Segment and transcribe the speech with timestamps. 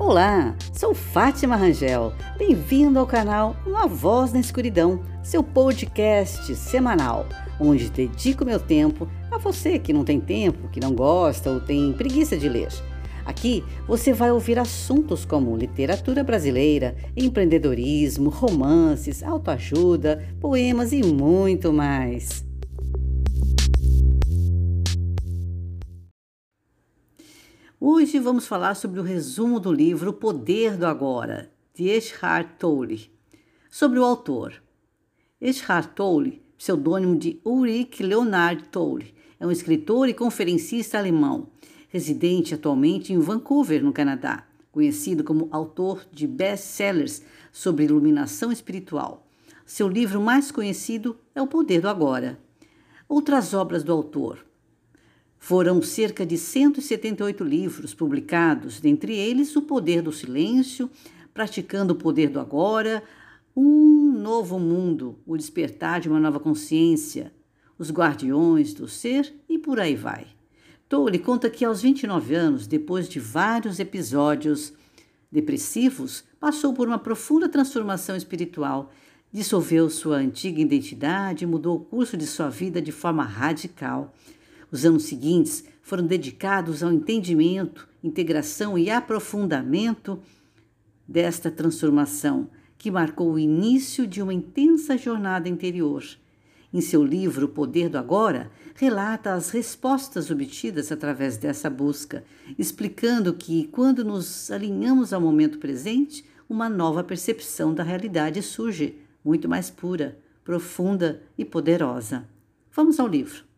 [0.00, 2.14] Olá, sou Fátima Rangel.
[2.38, 7.26] Bem-vindo ao canal Uma Voz na Escuridão, seu podcast semanal,
[7.60, 11.92] onde dedico meu tempo a você que não tem tempo, que não gosta ou tem
[11.92, 12.70] preguiça de ler.
[13.26, 22.49] Aqui você vai ouvir assuntos como literatura brasileira, empreendedorismo, romances, autoajuda, poemas e muito mais.
[27.82, 33.10] Hoje vamos falar sobre o resumo do livro O Poder do Agora, de Eckhart Tolle.
[33.70, 34.62] Sobre o autor.
[35.40, 41.48] Eckhart Tolle, pseudônimo de Ulrich Leonard Tolle, é um escritor e conferencista alemão,
[41.88, 49.26] residente atualmente em Vancouver, no Canadá, conhecido como autor de best-sellers sobre iluminação espiritual.
[49.64, 52.38] Seu livro mais conhecido é O Poder do Agora.
[53.08, 54.49] Outras obras do autor
[55.40, 60.88] foram cerca de 178 livros publicados, dentre eles O Poder do Silêncio,
[61.32, 63.02] Praticando o Poder do Agora,
[63.56, 67.32] Um Novo Mundo, O Despertar de uma Nova Consciência,
[67.78, 70.26] Os Guardiões do Ser e por aí vai.
[70.86, 74.74] Tolle conta que aos 29 anos, depois de vários episódios
[75.32, 78.92] depressivos, passou por uma profunda transformação espiritual,
[79.32, 84.12] dissolveu sua antiga identidade e mudou o curso de sua vida de forma radical
[84.70, 90.20] os anos seguintes foram dedicados ao entendimento, integração e aprofundamento
[91.06, 96.04] desta transformação, que marcou o início de uma intensa jornada interior.
[96.72, 102.22] Em seu livro O Poder do Agora, relata as respostas obtidas através dessa busca,
[102.56, 109.48] explicando que, quando nos alinhamos ao momento presente, uma nova percepção da realidade surge, muito
[109.48, 112.26] mais pura, profunda e poderosa.
[112.72, 113.49] Vamos ao livro.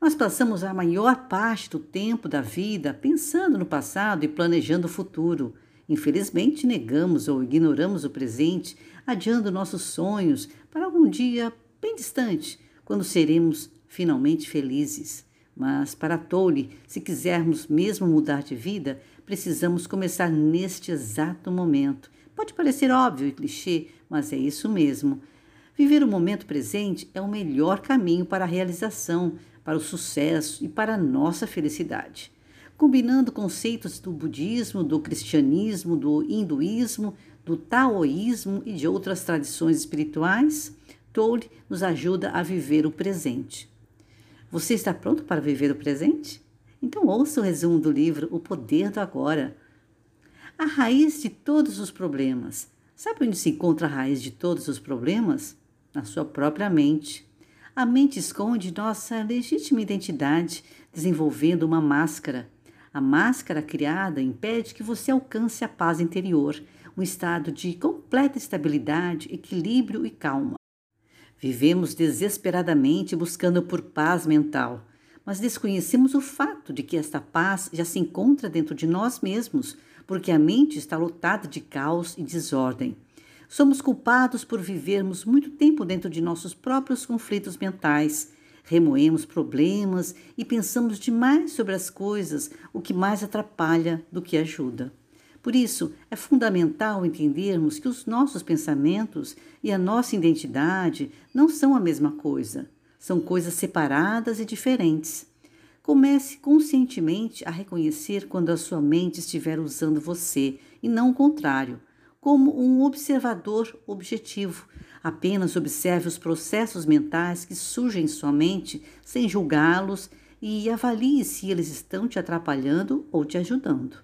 [0.00, 4.90] Nós passamos a maior parte do tempo da vida pensando no passado e planejando o
[4.90, 5.54] futuro.
[5.88, 11.52] Infelizmente, negamos ou ignoramos o presente, adiando nossos sonhos para algum dia
[11.82, 15.24] bem distante, quando seremos finalmente felizes.
[15.56, 22.08] Mas, para Tolle, se quisermos mesmo mudar de vida, precisamos começar neste exato momento.
[22.36, 25.20] Pode parecer óbvio e clichê, mas é isso mesmo.
[25.76, 29.34] Viver o momento presente é o melhor caminho para a realização,
[29.68, 32.32] para o sucesso e para a nossa felicidade.
[32.74, 37.14] Combinando conceitos do budismo, do cristianismo, do hinduísmo,
[37.44, 40.74] do taoísmo e de outras tradições espirituais,
[41.12, 43.70] Tolle nos ajuda a viver o presente.
[44.50, 46.42] Você está pronto para viver o presente?
[46.80, 49.54] Então ouça o resumo do livro O Poder do Agora.
[50.56, 52.70] A raiz de todos os problemas.
[52.96, 55.58] Sabe onde se encontra a raiz de todos os problemas?
[55.92, 57.27] Na sua própria mente.
[57.78, 62.50] A mente esconde nossa legítima identidade, desenvolvendo uma máscara.
[62.92, 66.60] A máscara criada impede que você alcance a paz interior,
[66.96, 70.56] um estado de completa estabilidade, equilíbrio e calma.
[71.38, 74.84] Vivemos desesperadamente buscando por paz mental,
[75.24, 79.78] mas desconhecemos o fato de que esta paz já se encontra dentro de nós mesmos,
[80.04, 82.96] porque a mente está lotada de caos e desordem.
[83.48, 88.30] Somos culpados por vivermos muito tempo dentro de nossos próprios conflitos mentais.
[88.62, 94.92] Remoemos problemas e pensamos demais sobre as coisas, o que mais atrapalha do que ajuda.
[95.42, 101.74] Por isso, é fundamental entendermos que os nossos pensamentos e a nossa identidade não são
[101.74, 102.68] a mesma coisa.
[102.98, 105.26] São coisas separadas e diferentes.
[105.82, 111.80] Comece conscientemente a reconhecer quando a sua mente estiver usando você e não o contrário
[112.20, 114.68] como um observador objetivo.
[115.02, 121.50] Apenas observe os processos mentais que surgem em sua mente sem julgá-los e avalie se
[121.50, 123.98] eles estão te atrapalhando ou te ajudando.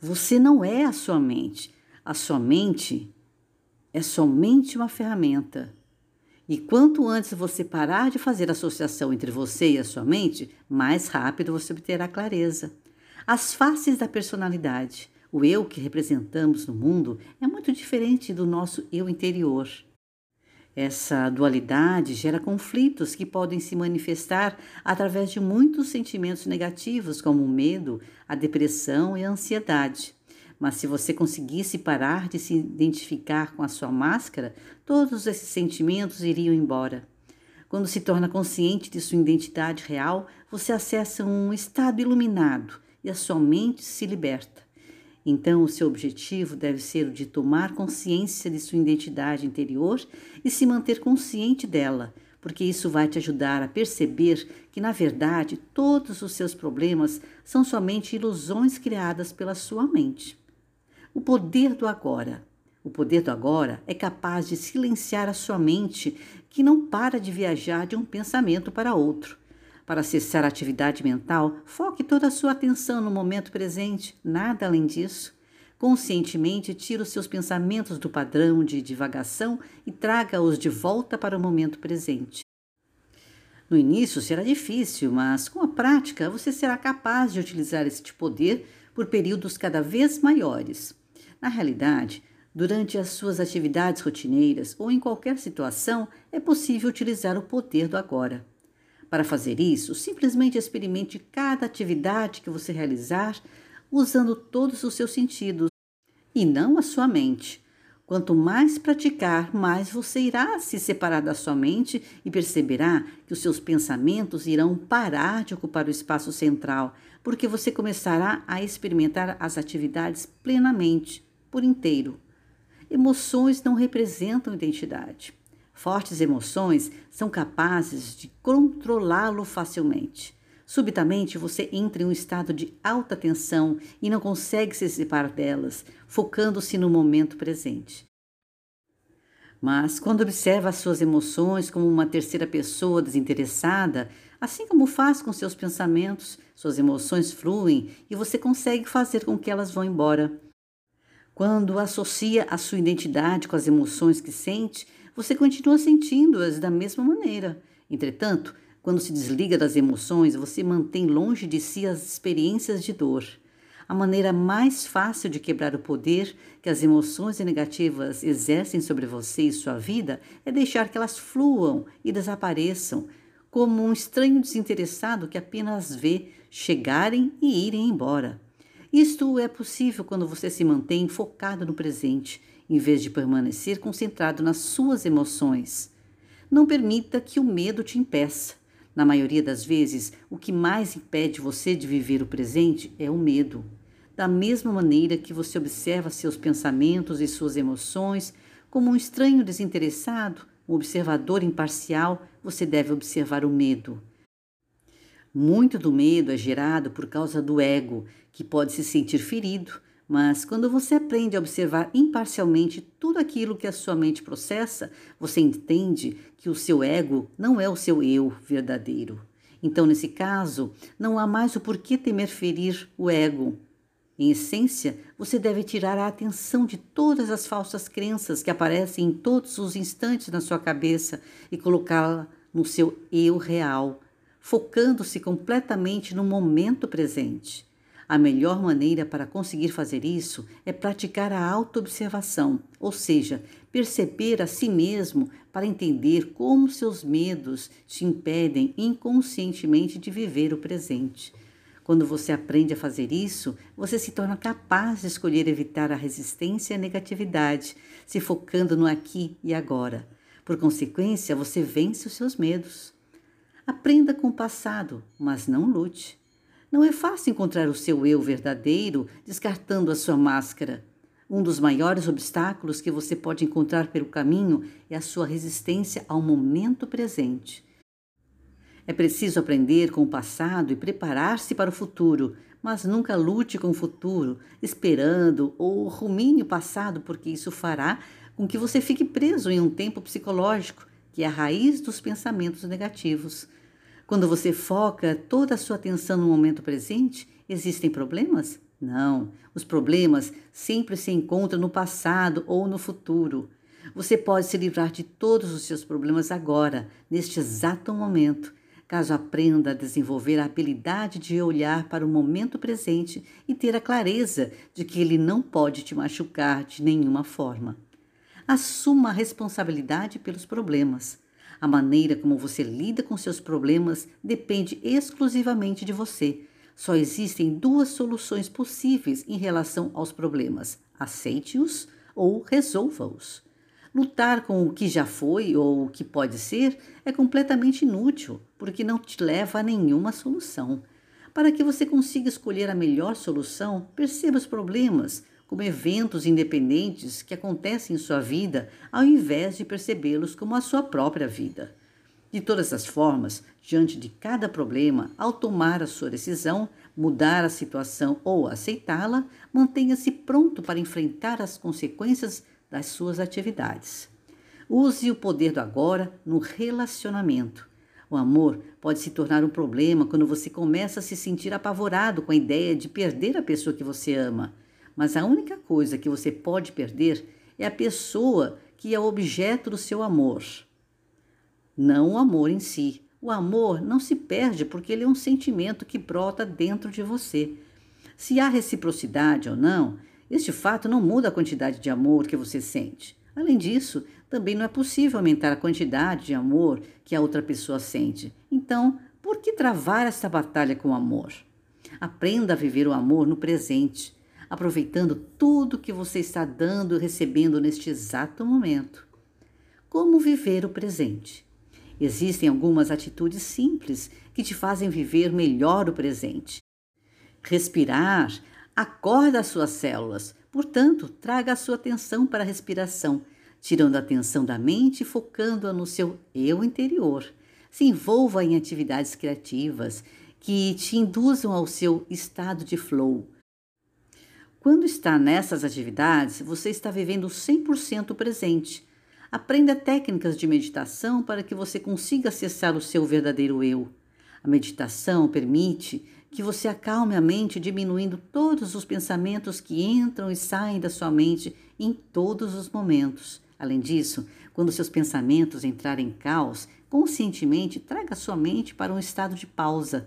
[0.00, 1.74] Você não é a sua mente.
[2.04, 3.12] A sua mente
[3.92, 5.74] é somente uma ferramenta.
[6.48, 11.08] E quanto antes você parar de fazer associação entre você e a sua mente, mais
[11.08, 12.72] rápido você obterá clareza.
[13.26, 15.10] As faces da personalidade.
[15.30, 19.68] O eu que representamos no mundo é muito diferente do nosso eu interior.
[20.74, 27.48] Essa dualidade gera conflitos que podem se manifestar através de muitos sentimentos negativos, como o
[27.48, 30.14] medo, a depressão e a ansiedade.
[30.58, 34.54] Mas se você conseguisse parar de se identificar com a sua máscara,
[34.86, 37.06] todos esses sentimentos iriam embora.
[37.68, 43.14] Quando se torna consciente de sua identidade real, você acessa um estado iluminado e a
[43.14, 44.67] sua mente se liberta.
[45.24, 50.00] Então, o seu objetivo deve ser o de tomar consciência de sua identidade interior
[50.44, 55.56] e se manter consciente dela, porque isso vai te ajudar a perceber que, na verdade,
[55.74, 60.38] todos os seus problemas são somente ilusões criadas pela sua mente.
[61.12, 62.46] O poder do agora.
[62.84, 66.16] O poder do agora é capaz de silenciar a sua mente,
[66.48, 69.36] que não para de viajar de um pensamento para outro.
[69.88, 74.84] Para acessar a atividade mental, foque toda a sua atenção no momento presente, nada além
[74.84, 75.34] disso.
[75.78, 81.40] Conscientemente, tire os seus pensamentos do padrão de divagação e traga-os de volta para o
[81.40, 82.44] momento presente.
[83.70, 88.68] No início será difícil, mas com a prática você será capaz de utilizar este poder
[88.94, 90.94] por períodos cada vez maiores.
[91.40, 92.22] Na realidade,
[92.54, 97.96] durante as suas atividades rotineiras ou em qualquer situação, é possível utilizar o poder do
[97.96, 98.44] agora.
[99.10, 103.40] Para fazer isso, simplesmente experimente cada atividade que você realizar
[103.90, 105.70] usando todos os seus sentidos
[106.34, 107.64] e não a sua mente.
[108.08, 113.40] Quanto mais praticar, mais você irá se separar da sua mente e perceberá que os
[113.40, 119.58] seus pensamentos irão parar de ocupar o espaço central, porque você começará a experimentar as
[119.58, 122.18] atividades plenamente, por inteiro.
[122.90, 125.37] Emoções não representam identidade.
[125.78, 130.36] Fortes emoções são capazes de controlá-lo facilmente.
[130.66, 135.84] Subitamente você entra em um estado de alta tensão e não consegue se separar delas,
[136.08, 138.04] focando-se no momento presente.
[139.60, 144.10] Mas quando observa as suas emoções como uma terceira pessoa desinteressada,
[144.40, 149.48] assim como faz com seus pensamentos, suas emoções fluem e você consegue fazer com que
[149.48, 150.40] elas vão embora.
[151.36, 157.02] Quando associa a sua identidade com as emoções que sente, você continua sentindo-as da mesma
[157.02, 157.60] maneira.
[157.90, 163.24] Entretanto, quando se desliga das emoções, você mantém longe de si as experiências de dor.
[163.88, 169.42] A maneira mais fácil de quebrar o poder que as emoções negativas exercem sobre você
[169.42, 173.08] e sua vida é deixar que elas fluam e desapareçam,
[173.50, 178.40] como um estranho desinteressado que apenas vê chegarem e irem embora.
[178.92, 184.42] Isto é possível quando você se mantém focado no presente, em vez de permanecer concentrado
[184.42, 185.90] nas suas emoções.
[186.50, 188.54] Não permita que o medo te impeça.
[188.94, 193.16] Na maioria das vezes, o que mais impede você de viver o presente é o
[193.16, 193.64] medo.
[194.16, 198.34] Da mesma maneira que você observa seus pensamentos e suas emoções
[198.70, 204.02] como um estranho desinteressado, um observador imparcial, você deve observar o medo.
[205.32, 210.42] Muito do medo é gerado por causa do ego, que pode se sentir ferido, mas
[210.42, 214.90] quando você aprende a observar imparcialmente tudo aquilo que a sua mente processa,
[215.20, 219.20] você entende que o seu ego não é o seu eu verdadeiro.
[219.62, 223.58] Então, nesse caso, não há mais o porquê temer ferir o ego.
[224.18, 229.12] Em essência, você deve tirar a atenção de todas as falsas crenças que aparecem em
[229.12, 231.20] todos os instantes na sua cabeça
[231.52, 234.00] e colocá-la no seu eu real,
[234.40, 237.67] focando-se completamente no momento presente.
[238.08, 244.46] A melhor maneira para conseguir fazer isso é praticar a autoobservação, ou seja, perceber a
[244.46, 251.34] si mesmo para entender como seus medos te impedem inconscientemente de viver o presente.
[251.84, 256.72] Quando você aprende a fazer isso, você se torna capaz de escolher evitar a resistência
[256.72, 257.76] e a negatividade,
[258.06, 260.08] se focando no aqui e agora.
[260.46, 262.94] Por consequência, você vence os seus medos.
[263.66, 266.17] Aprenda com o passado, mas não lute.
[266.70, 270.84] Não é fácil encontrar o seu eu verdadeiro descartando a sua máscara.
[271.28, 276.20] Um dos maiores obstáculos que você pode encontrar pelo caminho é a sua resistência ao
[276.20, 277.64] momento presente.
[278.86, 283.70] É preciso aprender com o passado e preparar-se para o futuro, mas nunca lute com
[283.70, 287.98] o futuro, esperando ou rumine o passado, porque isso fará
[288.36, 292.62] com que você fique preso em um tempo psicológico, que é a raiz dos pensamentos
[292.64, 293.48] negativos.
[294.08, 298.58] Quando você foca toda a sua atenção no momento presente, existem problemas?
[298.80, 299.32] Não.
[299.54, 303.50] Os problemas sempre se encontram no passado ou no futuro.
[303.94, 308.54] Você pode se livrar de todos os seus problemas agora, neste exato momento,
[308.88, 313.80] caso aprenda a desenvolver a habilidade de olhar para o momento presente e ter a
[313.80, 317.76] clareza de que ele não pode te machucar de nenhuma forma.
[318.46, 321.18] Assuma a responsabilidade pelos problemas.
[321.60, 326.42] A maneira como você lida com seus problemas depende exclusivamente de você.
[326.76, 333.42] Só existem duas soluções possíveis em relação aos problemas: aceite-os ou resolva-os.
[333.92, 338.84] Lutar com o que já foi ou o que pode ser é completamente inútil, porque
[338.84, 340.82] não te leva a nenhuma solução.
[341.34, 347.34] Para que você consiga escolher a melhor solução, perceba os problemas, como eventos independentes que
[347.34, 351.74] acontecem em sua vida, ao invés de percebê-los como a sua própria vida.
[352.30, 357.48] De todas as formas, diante de cada problema, ao tomar a sua decisão, mudar a
[357.48, 364.10] situação ou aceitá-la, mantenha-se pronto para enfrentar as consequências das suas atividades.
[364.68, 367.66] Use o poder do agora no relacionamento.
[368.10, 372.32] O amor pode se tornar um problema quando você começa a se sentir apavorado com
[372.32, 374.52] a ideia de perder a pessoa que você ama.
[374.98, 377.24] Mas a única coisa que você pode perder
[377.58, 380.42] é a pessoa que é objeto do seu amor
[381.78, 383.02] não o amor em si.
[383.22, 387.54] O amor não se perde porque ele é um sentimento que brota dentro de você.
[388.16, 389.96] Se há reciprocidade ou não,
[390.28, 393.16] este fato não muda a quantidade de amor que você sente.
[393.34, 397.78] Além disso, também não é possível aumentar a quantidade de amor que a outra pessoa
[397.78, 398.34] sente.
[398.50, 401.32] Então, por que travar esta batalha com o amor?
[402.00, 404.16] Aprenda a viver o amor no presente,
[404.48, 409.06] aproveitando tudo que você está dando e recebendo neste exato momento.
[409.88, 411.46] Como viver o presente?
[412.00, 416.58] Existem algumas atitudes simples que te fazem viver melhor o presente.
[417.42, 418.32] Respirar
[418.74, 423.22] acorda as suas células, portanto, traga a sua atenção para a respiração,
[423.60, 427.24] tirando a atenção da mente e focando-a no seu eu interior.
[427.70, 430.04] Se envolva em atividades criativas
[430.38, 433.26] que te induzam ao seu estado de flow.
[434.68, 438.86] Quando está nessas atividades, você está vivendo 100% presente
[439.32, 443.88] Aprenda técnicas de meditação para que você consiga acessar o seu verdadeiro eu.
[444.44, 450.36] A meditação permite que você acalme a mente, diminuindo todos os pensamentos que entram e
[450.36, 453.40] saem da sua mente em todos os momentos.
[453.58, 459.34] Além disso, quando seus pensamentos entrarem em caos, conscientemente traga sua mente para um estado
[459.34, 460.06] de pausa.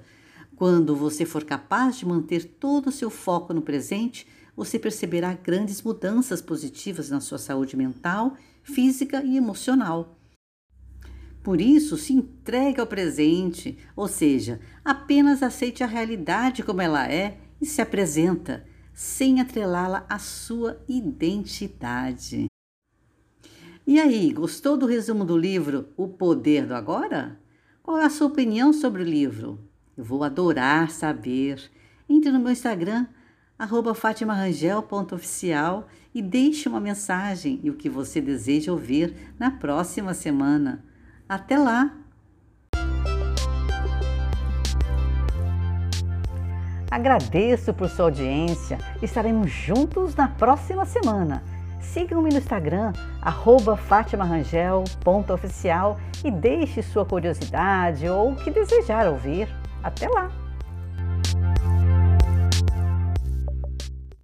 [0.56, 5.82] Quando você for capaz de manter todo o seu foco no presente, você perceberá grandes
[5.82, 10.18] mudanças positivas na sua saúde mental física e emocional.
[11.44, 17.40] Por isso, se entregue ao presente, ou seja, apenas aceite a realidade como ela é
[17.60, 22.46] e se apresenta, sem atrelá-la à sua identidade.
[23.88, 27.40] E aí, gostou do resumo do livro O Poder do Agora?
[27.82, 29.60] Qual é a sua opinião sobre o livro?
[29.98, 31.60] Eu vou adorar saber.
[32.08, 33.08] Entre no meu Instagram,
[33.62, 40.84] arroba fatimarangel.oficial e deixe uma mensagem e o que você deseja ouvir na próxima semana.
[41.30, 41.96] Até lá!
[46.90, 48.80] Agradeço por sua audiência.
[49.00, 51.44] Estaremos juntos na próxima semana.
[51.80, 52.94] Sigam-me no Instagram,
[53.88, 59.48] fatimarangel.oficial e deixe sua curiosidade ou o que desejar ouvir.
[59.84, 60.41] Até lá!